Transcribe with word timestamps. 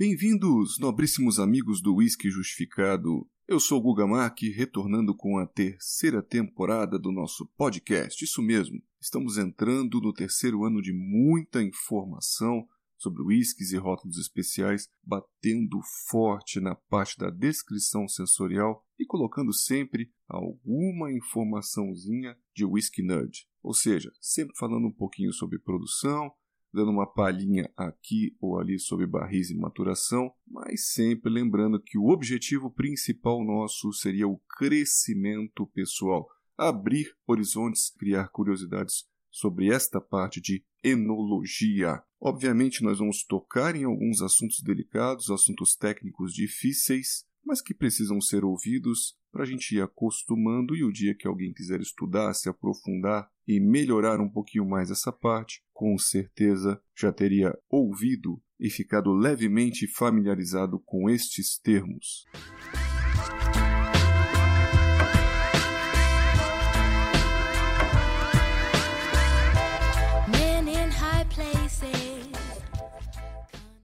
Bem-vindos, 0.00 0.78
nobríssimos 0.78 1.38
amigos 1.38 1.82
do 1.82 1.96
Whisky 1.96 2.30
Justificado. 2.30 3.28
Eu 3.46 3.60
sou 3.60 3.82
Guga 3.82 4.06
Mark, 4.06 4.38
retornando 4.56 5.14
com 5.14 5.36
a 5.36 5.46
terceira 5.46 6.22
temporada 6.22 6.98
do 6.98 7.12
nosso 7.12 7.44
podcast. 7.54 8.24
Isso 8.24 8.40
mesmo, 8.40 8.82
estamos 8.98 9.36
entrando 9.36 10.00
no 10.00 10.10
terceiro 10.14 10.64
ano 10.64 10.80
de 10.80 10.94
muita 10.94 11.62
informação 11.62 12.66
sobre 12.96 13.22
whiskies 13.22 13.72
e 13.72 13.76
rótulos 13.76 14.16
especiais, 14.16 14.88
batendo 15.04 15.78
forte 16.08 16.60
na 16.60 16.74
parte 16.74 17.18
da 17.18 17.28
descrição 17.28 18.08
sensorial 18.08 18.82
e 18.98 19.04
colocando 19.04 19.52
sempre 19.52 20.10
alguma 20.26 21.12
informaçãozinha 21.12 22.34
de 22.56 22.64
whisky 22.64 23.02
nerd. 23.02 23.46
Ou 23.62 23.74
seja, 23.74 24.10
sempre 24.18 24.56
falando 24.56 24.86
um 24.86 24.92
pouquinho 24.92 25.34
sobre 25.34 25.58
produção, 25.58 26.32
dando 26.72 26.90
uma 26.90 27.06
palhinha 27.06 27.70
aqui 27.76 28.36
ou 28.40 28.58
ali 28.58 28.78
sobre 28.78 29.06
barris 29.06 29.50
e 29.50 29.56
maturação, 29.56 30.32
mas 30.46 30.92
sempre 30.92 31.30
lembrando 31.30 31.80
que 31.80 31.98
o 31.98 32.08
objetivo 32.08 32.70
principal 32.70 33.44
nosso 33.44 33.92
seria 33.92 34.28
o 34.28 34.40
crescimento 34.58 35.66
pessoal, 35.68 36.28
abrir 36.56 37.14
horizontes, 37.26 37.90
criar 37.90 38.28
curiosidades 38.28 39.04
sobre 39.30 39.72
esta 39.72 40.00
parte 40.00 40.40
de 40.40 40.64
enologia. 40.82 42.02
Obviamente, 42.20 42.82
nós 42.82 42.98
vamos 42.98 43.24
tocar 43.24 43.74
em 43.76 43.84
alguns 43.84 44.20
assuntos 44.20 44.60
delicados, 44.62 45.30
assuntos 45.30 45.76
técnicos 45.76 46.32
difíceis, 46.32 47.24
mas 47.44 47.62
que 47.62 47.72
precisam 47.72 48.20
ser 48.20 48.44
ouvidos 48.44 49.16
para 49.32 49.44
a 49.44 49.46
gente 49.46 49.76
ir 49.76 49.80
acostumando 49.80 50.76
e 50.76 50.84
o 50.84 50.92
dia 50.92 51.14
que 51.14 51.26
alguém 51.26 51.52
quiser 51.52 51.80
estudar, 51.80 52.34
se 52.34 52.48
aprofundar 52.48 53.30
e 53.50 53.58
melhorar 53.58 54.20
um 54.20 54.28
pouquinho 54.28 54.64
mais 54.64 54.92
essa 54.92 55.10
parte, 55.10 55.60
com 55.72 55.98
certeza 55.98 56.80
já 56.96 57.12
teria 57.12 57.52
ouvido 57.68 58.40
e 58.60 58.70
ficado 58.70 59.12
levemente 59.12 59.88
familiarizado 59.88 60.78
com 60.78 61.10
estes 61.10 61.58
termos. 61.58 62.26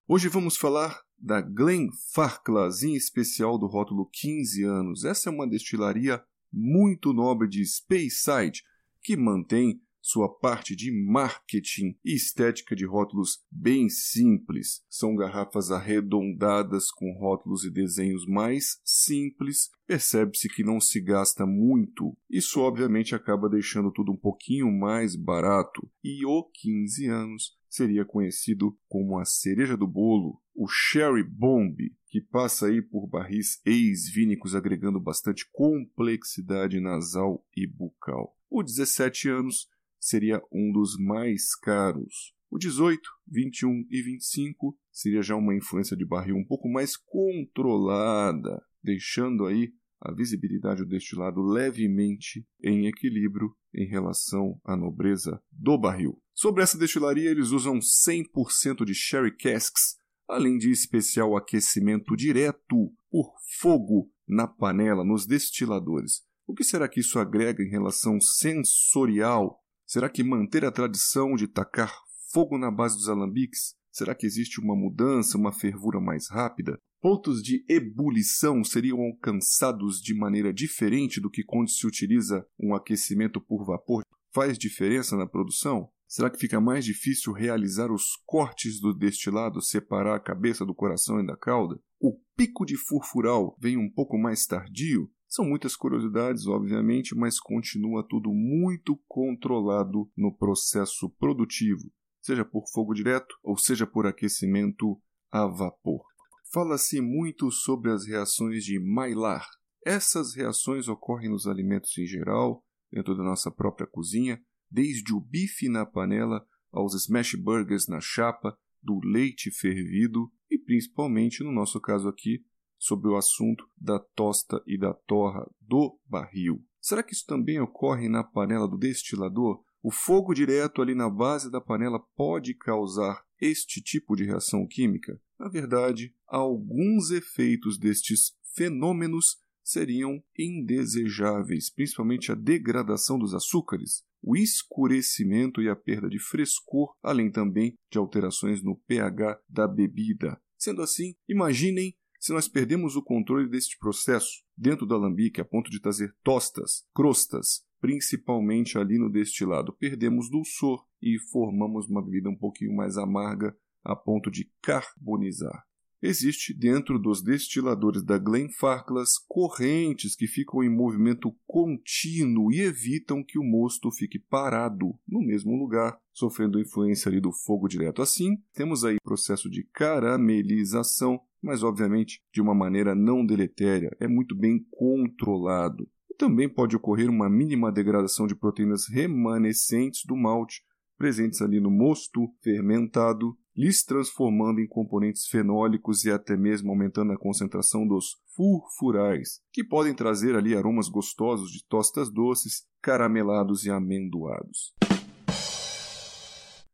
Hoje 0.06 0.28
vamos 0.28 0.56
falar 0.56 1.00
da 1.18 1.40
Glen 1.40 1.88
Farclas, 2.14 2.84
em 2.84 2.94
especial 2.94 3.58
do 3.58 3.66
rótulo 3.66 4.08
15 4.12 4.62
anos. 4.62 5.04
Essa 5.04 5.28
é 5.28 5.32
uma 5.32 5.48
destilaria 5.48 6.22
muito 6.52 7.12
nobre 7.12 7.48
de 7.48 7.66
Speyside, 7.66 8.62
que 9.06 9.16
mantém 9.16 9.80
sua 10.02 10.28
parte 10.28 10.74
de 10.74 10.90
marketing 10.90 11.96
e 12.04 12.14
estética 12.14 12.74
de 12.74 12.84
rótulos 12.84 13.38
bem 13.50 13.88
simples. 13.88 14.82
São 14.88 15.14
garrafas 15.14 15.70
arredondadas 15.70 16.90
com 16.90 17.12
rótulos 17.12 17.64
e 17.64 17.70
desenhos 17.70 18.26
mais 18.26 18.80
simples. 18.84 19.70
Percebe-se 19.86 20.48
que 20.48 20.64
não 20.64 20.80
se 20.80 21.00
gasta 21.00 21.46
muito. 21.46 22.16
Isso 22.28 22.60
obviamente 22.60 23.14
acaba 23.14 23.48
deixando 23.48 23.92
tudo 23.92 24.10
um 24.10 24.16
pouquinho 24.16 24.72
mais 24.72 25.14
barato. 25.14 25.88
E 26.02 26.26
o 26.26 26.50
15 26.52 27.06
anos 27.06 27.56
seria 27.68 28.04
conhecido 28.04 28.76
como 28.88 29.18
a 29.18 29.24
cereja 29.24 29.76
do 29.76 29.86
bolo, 29.86 30.40
o 30.54 30.66
Sherry 30.66 31.22
Bomb, 31.22 31.76
que 32.08 32.20
passa 32.20 32.66
aí 32.66 32.82
por 32.82 33.06
barris 33.06 33.60
ex-vínicos 33.64 34.54
agregando 34.54 35.00
bastante 35.00 35.48
complexidade 35.52 36.80
nasal 36.80 37.44
e 37.56 37.66
bucal. 37.66 38.35
O 38.58 38.62
17 38.62 39.28
anos 39.28 39.68
seria 40.00 40.40
um 40.50 40.72
dos 40.72 40.96
mais 40.98 41.54
caros. 41.54 42.32
O 42.50 42.56
18, 42.56 42.98
21 43.28 43.84
e 43.90 44.00
25 44.00 44.74
seria 44.90 45.20
já 45.20 45.36
uma 45.36 45.54
influência 45.54 45.94
de 45.94 46.06
barril 46.06 46.36
um 46.36 46.44
pouco 46.46 46.66
mais 46.66 46.96
controlada, 46.96 48.64
deixando 48.82 49.44
aí 49.44 49.74
a 50.00 50.10
visibilidade 50.10 50.84
do 50.84 50.88
destilado 50.88 51.42
levemente 51.42 52.46
em 52.64 52.86
equilíbrio 52.86 53.54
em 53.74 53.86
relação 53.86 54.58
à 54.64 54.74
nobreza 54.74 55.38
do 55.52 55.76
barril. 55.76 56.18
Sobre 56.34 56.62
essa 56.62 56.78
destilaria, 56.78 57.30
eles 57.30 57.50
usam 57.50 57.78
100% 57.78 58.86
de 58.86 58.94
sherry 58.94 59.36
casks, 59.36 59.98
além 60.26 60.56
de 60.56 60.70
especial 60.70 61.36
aquecimento 61.36 62.16
direto 62.16 62.90
por 63.10 63.34
fogo 63.60 64.10
na 64.26 64.46
panela, 64.48 65.04
nos 65.04 65.26
destiladores. 65.26 66.24
O 66.46 66.54
que 66.54 66.64
será 66.64 66.88
que 66.88 67.00
isso 67.00 67.18
agrega 67.18 67.62
em 67.62 67.68
relação 67.68 68.20
sensorial 68.20 69.62
Será 69.86 70.10
que 70.10 70.24
manter 70.24 70.64
a 70.64 70.72
tradição 70.72 71.36
de 71.36 71.46
tacar 71.46 71.94
fogo 72.32 72.58
na 72.58 72.72
base 72.72 72.96
dos 72.96 73.08
alambiques? 73.08 73.76
Será 73.92 74.16
que 74.16 74.26
existe 74.26 74.60
uma 74.60 74.74
mudança, 74.74 75.38
uma 75.38 75.52
fervura 75.52 76.00
mais 76.00 76.28
rápida? 76.28 76.76
Pontos 77.00 77.40
de 77.40 77.64
ebulição 77.68 78.64
seriam 78.64 79.00
alcançados 79.00 80.00
de 80.00 80.12
maneira 80.12 80.52
diferente 80.52 81.20
do 81.20 81.30
que 81.30 81.44
quando 81.44 81.70
se 81.70 81.86
utiliza 81.86 82.44
um 82.58 82.74
aquecimento 82.74 83.40
por 83.40 83.64
vapor? 83.64 84.02
Faz 84.34 84.58
diferença 84.58 85.16
na 85.16 85.26
produção? 85.26 85.88
Será 86.08 86.28
que 86.28 86.38
fica 86.38 86.60
mais 86.60 86.84
difícil 86.84 87.32
realizar 87.32 87.92
os 87.92 88.16
cortes 88.26 88.80
do 88.80 88.92
destilado, 88.92 89.62
separar 89.62 90.16
a 90.16 90.20
cabeça 90.20 90.66
do 90.66 90.74
coração 90.74 91.20
e 91.20 91.26
da 91.26 91.36
cauda? 91.36 91.78
O 92.00 92.18
pico 92.36 92.66
de 92.66 92.76
furfural 92.76 93.56
vem 93.60 93.76
um 93.76 93.88
pouco 93.88 94.18
mais 94.18 94.46
tardio? 94.46 95.08
São 95.28 95.44
muitas 95.44 95.74
curiosidades, 95.74 96.46
obviamente, 96.46 97.14
mas 97.14 97.40
continua 97.40 98.06
tudo 98.06 98.32
muito 98.32 98.96
controlado 99.08 100.10
no 100.16 100.34
processo 100.34 101.10
produtivo, 101.18 101.90
seja 102.20 102.44
por 102.44 102.64
fogo 102.72 102.94
direto 102.94 103.36
ou 103.42 103.58
seja 103.58 103.86
por 103.86 104.06
aquecimento 104.06 105.00
a 105.30 105.46
vapor. 105.46 106.04
Fala-se 106.52 107.00
muito 107.00 107.50
sobre 107.50 107.90
as 107.90 108.06
reações 108.06 108.64
de 108.64 108.78
Maillard. 108.78 109.46
Essas 109.84 110.34
reações 110.34 110.88
ocorrem 110.88 111.28
nos 111.28 111.46
alimentos 111.46 111.96
em 111.98 112.06
geral, 112.06 112.64
dentro 112.90 113.16
da 113.16 113.22
nossa 113.22 113.50
própria 113.50 113.86
cozinha, 113.86 114.40
desde 114.70 115.12
o 115.12 115.20
bife 115.20 115.68
na 115.68 115.84
panela 115.84 116.46
aos 116.72 116.94
smash 116.94 117.34
burgers 117.34 117.88
na 117.88 118.00
chapa, 118.00 118.56
do 118.82 119.00
leite 119.02 119.50
fervido 119.50 120.30
e 120.50 120.58
principalmente, 120.58 121.42
no 121.42 121.52
nosso 121.52 121.80
caso 121.80 122.08
aqui, 122.08 122.44
sobre 122.78 123.08
o 123.08 123.16
assunto 123.16 123.68
da 123.76 123.98
tosta 123.98 124.62
e 124.66 124.78
da 124.78 124.92
torra 124.92 125.48
do 125.60 125.98
barril. 126.06 126.64
Será 126.80 127.02
que 127.02 127.12
isso 127.12 127.26
também 127.26 127.60
ocorre 127.60 128.08
na 128.08 128.22
panela 128.22 128.68
do 128.68 128.78
destilador? 128.78 129.62
O 129.82 129.90
fogo 129.90 130.34
direto 130.34 130.82
ali 130.82 130.94
na 130.94 131.08
base 131.08 131.50
da 131.50 131.60
panela 131.60 132.00
pode 132.16 132.54
causar 132.54 133.24
este 133.40 133.80
tipo 133.80 134.16
de 134.16 134.24
reação 134.24 134.66
química? 134.66 135.20
Na 135.38 135.48
verdade, 135.48 136.14
alguns 136.26 137.10
efeitos 137.10 137.78
destes 137.78 138.36
fenômenos 138.54 139.38
seriam 139.62 140.22
indesejáveis, 140.38 141.68
principalmente 141.70 142.30
a 142.30 142.34
degradação 142.34 143.18
dos 143.18 143.34
açúcares, 143.34 144.04
o 144.22 144.36
escurecimento 144.36 145.60
e 145.60 145.68
a 145.68 145.76
perda 145.76 146.08
de 146.08 146.18
frescor, 146.18 146.94
além 147.02 147.30
também 147.30 147.76
de 147.90 147.98
alterações 147.98 148.62
no 148.62 148.76
pH 148.76 149.40
da 149.48 149.66
bebida. 149.68 150.40
Sendo 150.56 150.82
assim, 150.82 151.14
imaginem 151.28 151.96
se 152.20 152.32
nós 152.32 152.48
perdemos 152.48 152.96
o 152.96 153.02
controle 153.02 153.48
deste 153.48 153.78
processo 153.78 154.42
dentro 154.56 154.86
do 154.86 154.94
alambique 154.94 155.40
a 155.40 155.44
ponto 155.44 155.70
de 155.70 155.80
trazer 155.80 156.14
tostas, 156.22 156.84
crostas, 156.94 157.64
principalmente 157.80 158.78
ali 158.78 158.98
no 158.98 159.10
destilado, 159.10 159.72
perdemos 159.72 160.30
dulçor 160.30 160.84
e 161.00 161.18
formamos 161.30 161.88
uma 161.88 162.02
bebida 162.02 162.28
um 162.28 162.36
pouquinho 162.36 162.74
mais 162.74 162.96
amarga 162.96 163.56
a 163.84 163.94
ponto 163.94 164.30
de 164.30 164.50
carbonizar. 164.62 165.64
Existe 166.02 166.52
dentro 166.52 166.98
dos 166.98 167.22
destiladores 167.22 168.04
da 168.04 168.18
Glenfarclas 168.18 169.12
correntes 169.26 170.14
que 170.14 170.26
ficam 170.26 170.62
em 170.62 170.68
movimento 170.68 171.34
contínuo 171.46 172.52
e 172.52 172.60
evitam 172.60 173.24
que 173.24 173.38
o 173.38 173.44
mosto 173.44 173.90
fique 173.90 174.18
parado 174.18 174.94
no 175.08 175.20
mesmo 175.20 175.56
lugar, 175.56 175.98
sofrendo 176.12 176.60
influência 176.60 177.08
ali 177.08 177.20
do 177.20 177.32
fogo 177.32 177.66
direto. 177.66 178.02
Assim, 178.02 178.36
temos 178.52 178.84
aí 178.84 178.96
processo 179.02 179.48
de 179.48 179.64
caramelização 179.72 181.18
mas 181.46 181.62
obviamente 181.62 182.20
de 182.34 182.40
uma 182.40 182.52
maneira 182.52 182.92
não 182.92 183.24
deletéria, 183.24 183.96
é 184.00 184.08
muito 184.08 184.34
bem 184.36 184.58
controlado. 184.68 185.88
E 186.10 186.14
também 186.16 186.48
pode 186.48 186.74
ocorrer 186.74 187.08
uma 187.08 187.30
mínima 187.30 187.70
degradação 187.70 188.26
de 188.26 188.34
proteínas 188.34 188.88
remanescentes 188.88 190.02
do 190.04 190.16
malte, 190.16 190.60
presentes 190.98 191.40
ali 191.40 191.60
no 191.60 191.70
mosto 191.70 192.28
fermentado, 192.42 193.36
lhes 193.56 193.84
transformando 193.84 194.60
em 194.60 194.66
componentes 194.66 195.28
fenólicos 195.28 196.04
e 196.04 196.10
até 196.10 196.36
mesmo 196.36 196.70
aumentando 196.70 197.12
a 197.12 197.18
concentração 197.18 197.86
dos 197.86 198.16
furfurais, 198.34 199.40
que 199.52 199.62
podem 199.62 199.94
trazer 199.94 200.34
ali 200.34 200.52
aromas 200.52 200.88
gostosos 200.88 201.52
de 201.52 201.64
tostas 201.68 202.12
doces, 202.12 202.64
caramelados 202.82 203.64
e 203.64 203.70
amendoados. 203.70 204.74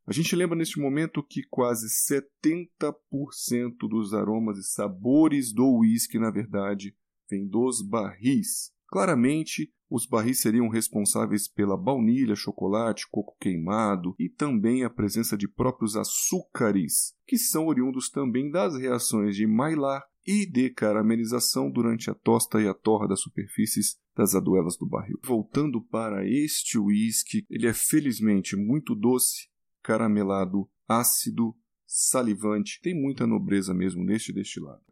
A 0.07 0.13
gente 0.13 0.35
lembra 0.35 0.57
neste 0.57 0.81
momento 0.81 1.23
que 1.23 1.43
quase 1.49 1.87
70% 1.89 2.97
dos 3.89 4.13
aromas 4.13 4.59
e 4.59 4.65
sabores 4.65 5.53
do 5.53 5.79
uísque, 5.79 6.19
na 6.19 6.31
verdade, 6.31 6.97
vem 7.31 7.47
dos 7.47 7.81
barris. 7.81 8.73
Claramente, 8.89 9.73
os 9.89 10.07
barris 10.07 10.41
seriam 10.41 10.69
responsáveis 10.69 11.47
pela 11.47 11.77
baunilha, 11.77 12.35
chocolate, 12.35 13.07
coco 13.11 13.37
queimado 13.39 14.15
e 14.19 14.29
também 14.29 14.85
a 14.85 14.91
presença 14.91 15.37
de 15.37 15.47
próprios 15.47 15.97
açúcares, 15.97 17.15
que 17.27 17.39
são 17.39 17.67
oriundos 17.67 18.11
também 18.11 18.51
das 18.51 18.77
reações 18.77 19.37
de 19.37 19.47
Maillard 19.47 20.05
e 20.27 20.47
de 20.47 20.71
caramelização 20.71 21.71
durante 21.71 22.11
a 22.11 22.15
tosta 22.15 22.61
e 22.61 22.67
a 22.67 22.75
torra 22.75 23.07
das 23.07 23.21
superfícies 23.21 23.97
das 24.17 24.35
aduelas 24.35 24.77
do 24.77 24.87
barril. 24.87 25.19
Voltando 25.23 25.83
para 25.83 26.27
este 26.27 26.79
uísque, 26.79 27.45
ele 27.51 27.67
é 27.67 27.75
felizmente 27.75 28.57
muito 28.57 28.95
doce, 28.95 29.49
caramelado, 29.83 30.69
ácido, 30.89 31.55
salivante, 31.87 32.81
tem 32.83 32.95
muita 32.95 33.27
nobreza 33.27 33.75
mesmo 33.75 34.05
neste 34.05 34.33
destilado. 34.33 34.83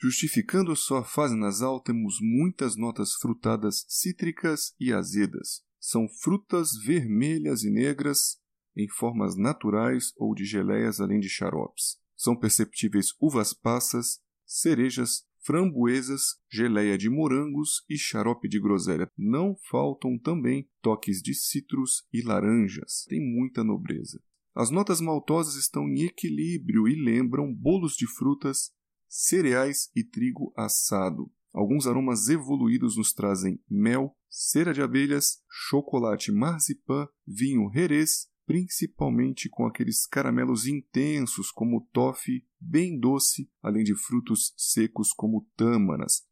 Justificando 0.00 0.74
sua 0.76 1.04
fase 1.04 1.36
nasal, 1.36 1.80
temos 1.80 2.18
muitas 2.20 2.76
notas 2.76 3.14
frutadas 3.14 3.84
cítricas 3.88 4.72
e 4.78 4.92
azedas. 4.92 5.62
São 5.80 6.08
frutas 6.08 6.70
vermelhas 6.84 7.64
e 7.64 7.70
negras, 7.70 8.38
em 8.76 8.88
formas 8.88 9.36
naturais 9.36 10.12
ou 10.16 10.34
de 10.34 10.44
geleias, 10.44 11.00
além 11.00 11.18
de 11.18 11.28
xaropes. 11.28 11.98
São 12.16 12.36
perceptíveis 12.36 13.08
uvas 13.20 13.52
passas, 13.52 14.20
cerejas, 14.46 15.24
framboesas, 15.48 16.36
geleia 16.52 16.98
de 16.98 17.08
morangos 17.08 17.82
e 17.88 17.96
xarope 17.96 18.46
de 18.46 18.60
groselha. 18.60 19.10
Não 19.16 19.56
faltam 19.70 20.18
também 20.18 20.68
toques 20.82 21.22
de 21.22 21.32
citros 21.32 22.06
e 22.12 22.20
laranjas. 22.20 23.06
Tem 23.08 23.18
muita 23.18 23.64
nobreza. 23.64 24.22
As 24.54 24.70
notas 24.70 25.00
maltosas 25.00 25.54
estão 25.54 25.88
em 25.88 26.02
equilíbrio 26.02 26.86
e 26.86 27.02
lembram 27.02 27.50
bolos 27.50 27.94
de 27.94 28.06
frutas, 28.06 28.72
cereais 29.08 29.88
e 29.96 30.04
trigo 30.04 30.52
assado. 30.54 31.32
Alguns 31.50 31.86
aromas 31.86 32.28
evoluídos 32.28 32.98
nos 32.98 33.14
trazem 33.14 33.58
mel, 33.70 34.14
cera 34.28 34.74
de 34.74 34.82
abelhas, 34.82 35.38
chocolate 35.48 36.30
marzipan, 36.30 37.08
vinho 37.26 37.70
herês, 37.74 38.28
principalmente 38.48 39.46
com 39.50 39.66
aqueles 39.66 40.06
caramelos 40.06 40.66
intensos 40.66 41.50
como 41.50 41.86
toffee, 41.92 42.46
bem 42.58 42.98
doce, 42.98 43.46
além 43.62 43.84
de 43.84 43.94
frutos 43.94 44.54
secos 44.56 45.12
como 45.12 45.46
tâmaras. 45.54 46.26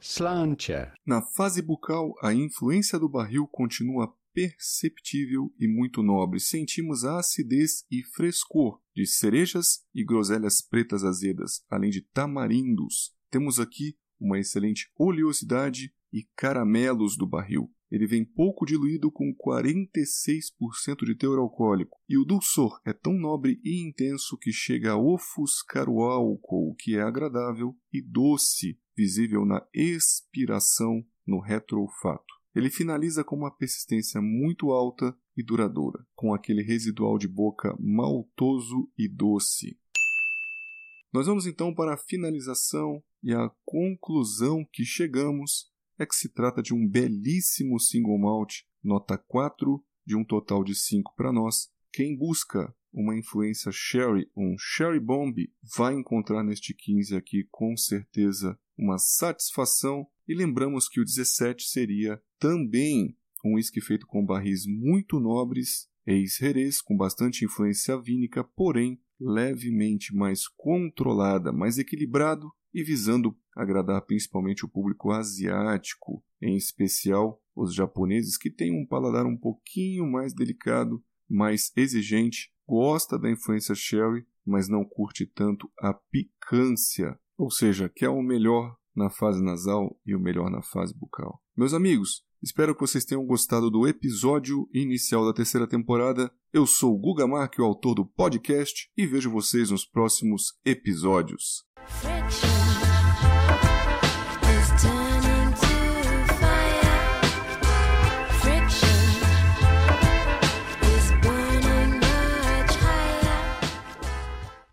Slancher. 0.00 0.94
Na 1.04 1.20
fase 1.20 1.60
bucal, 1.60 2.14
a 2.22 2.32
influência 2.32 2.98
do 2.98 3.06
barril 3.06 3.46
continua 3.46 4.16
perceptível 4.32 5.52
e 5.60 5.68
muito 5.68 6.02
nobre. 6.02 6.40
Sentimos 6.40 7.04
a 7.04 7.18
acidez 7.18 7.84
e 7.90 8.02
frescor 8.02 8.80
de 8.94 9.06
cerejas 9.06 9.84
e 9.94 10.02
groselhas 10.02 10.62
pretas 10.62 11.04
azedas, 11.04 11.62
além 11.68 11.90
de 11.90 12.00
tamarindos. 12.00 13.14
Temos 13.30 13.60
aqui 13.60 13.94
uma 14.18 14.38
excelente 14.38 14.90
oleosidade 14.98 15.92
e 16.16 16.26
caramelos 16.34 17.14
do 17.14 17.26
barril. 17.26 17.70
Ele 17.90 18.06
vem 18.06 18.24
pouco 18.24 18.64
diluído 18.64 19.12
com 19.12 19.34
46% 19.34 21.04
de 21.04 21.14
teor 21.14 21.38
alcoólico, 21.38 21.98
e 22.08 22.16
o 22.16 22.24
dulçor 22.24 22.80
é 22.86 22.92
tão 22.92 23.12
nobre 23.12 23.60
e 23.62 23.86
intenso 23.86 24.38
que 24.38 24.50
chega 24.50 24.92
a 24.92 24.96
ofuscar 24.96 25.86
o 25.88 26.00
álcool, 26.02 26.74
que 26.78 26.96
é 26.96 27.02
agradável 27.02 27.76
e 27.92 28.00
doce, 28.00 28.78
visível 28.96 29.44
na 29.44 29.62
expiração 29.74 31.04
no 31.26 31.38
retroolfato. 31.38 32.34
Ele 32.54 32.70
finaliza 32.70 33.22
com 33.22 33.36
uma 33.36 33.54
persistência 33.54 34.22
muito 34.22 34.70
alta 34.70 35.14
e 35.36 35.42
duradoura, 35.42 36.06
com 36.14 36.32
aquele 36.32 36.62
residual 36.62 37.18
de 37.18 37.28
boca 37.28 37.76
maltoso 37.78 38.90
e 38.96 39.06
doce. 39.06 39.78
Nós 41.12 41.26
vamos 41.26 41.46
então 41.46 41.74
para 41.74 41.94
a 41.94 41.98
finalização 41.98 43.02
e 43.22 43.34
a 43.34 43.50
conclusão 43.64 44.66
que 44.72 44.84
chegamos 44.84 45.70
é 45.98 46.06
que 46.06 46.14
se 46.14 46.28
trata 46.28 46.62
de 46.62 46.74
um 46.74 46.86
belíssimo 46.88 47.78
single 47.80 48.18
malt, 48.18 48.62
nota 48.82 49.16
4 49.16 49.82
de 50.06 50.16
um 50.16 50.24
total 50.24 50.62
de 50.62 50.74
5 50.74 51.14
para 51.16 51.32
nós. 51.32 51.68
Quem 51.92 52.16
busca 52.16 52.74
uma 52.92 53.16
influência 53.16 53.70
sherry, 53.72 54.30
um 54.36 54.56
sherry 54.58 55.00
bomb, 55.00 55.36
vai 55.76 55.94
encontrar 55.94 56.42
neste 56.42 56.74
15 56.74 57.14
aqui 57.14 57.46
com 57.50 57.76
certeza 57.76 58.58
uma 58.76 58.98
satisfação. 58.98 60.06
E 60.26 60.34
lembramos 60.34 60.88
que 60.88 61.00
o 61.00 61.04
17 61.04 61.64
seria 61.64 62.20
também 62.38 63.16
um 63.44 63.54
whisky 63.54 63.80
feito 63.80 64.06
com 64.06 64.24
barris 64.24 64.66
muito 64.66 65.20
nobres, 65.20 65.88
ex-herês, 66.06 66.80
com 66.80 66.96
bastante 66.96 67.44
influência 67.44 68.00
vínica, 68.00 68.42
porém 68.42 69.00
levemente 69.20 70.14
mais 70.14 70.46
controlada, 70.48 71.52
mais 71.52 71.78
equilibrado 71.78 72.50
e 72.76 72.82
visando 72.84 73.34
agradar 73.56 74.02
principalmente 74.02 74.66
o 74.66 74.68
público 74.68 75.10
asiático, 75.10 76.22
em 76.42 76.56
especial 76.56 77.40
os 77.56 77.74
japoneses 77.74 78.36
que 78.36 78.50
têm 78.50 78.70
um 78.70 78.86
paladar 78.86 79.24
um 79.24 79.34
pouquinho 79.34 80.06
mais 80.06 80.34
delicado, 80.34 81.02
mais 81.26 81.72
exigente, 81.74 82.52
gosta 82.68 83.18
da 83.18 83.30
influência 83.30 83.74
sherry, 83.74 84.26
mas 84.44 84.68
não 84.68 84.84
curte 84.84 85.24
tanto 85.24 85.70
a 85.80 85.94
picância, 85.94 87.18
ou 87.38 87.50
seja, 87.50 87.88
quer 87.88 88.10
o 88.10 88.20
melhor 88.20 88.76
na 88.94 89.08
fase 89.08 89.42
nasal 89.42 89.98
e 90.04 90.14
o 90.14 90.20
melhor 90.20 90.50
na 90.50 90.60
fase 90.60 90.94
bucal. 90.94 91.42
Meus 91.56 91.72
amigos, 91.72 92.26
espero 92.42 92.74
que 92.74 92.82
vocês 92.82 93.06
tenham 93.06 93.24
gostado 93.24 93.70
do 93.70 93.88
episódio 93.88 94.68
inicial 94.70 95.24
da 95.24 95.32
terceira 95.32 95.66
temporada. 95.66 96.30
Eu 96.52 96.66
sou 96.66 96.94
o 96.94 96.98
Guga 96.98 97.26
Mark, 97.26 97.58
o 97.58 97.64
autor 97.64 97.94
do 97.94 98.04
podcast, 98.04 98.90
e 98.94 99.06
vejo 99.06 99.30
vocês 99.30 99.70
nos 99.70 99.86
próximos 99.86 100.58
episódios. 100.62 101.64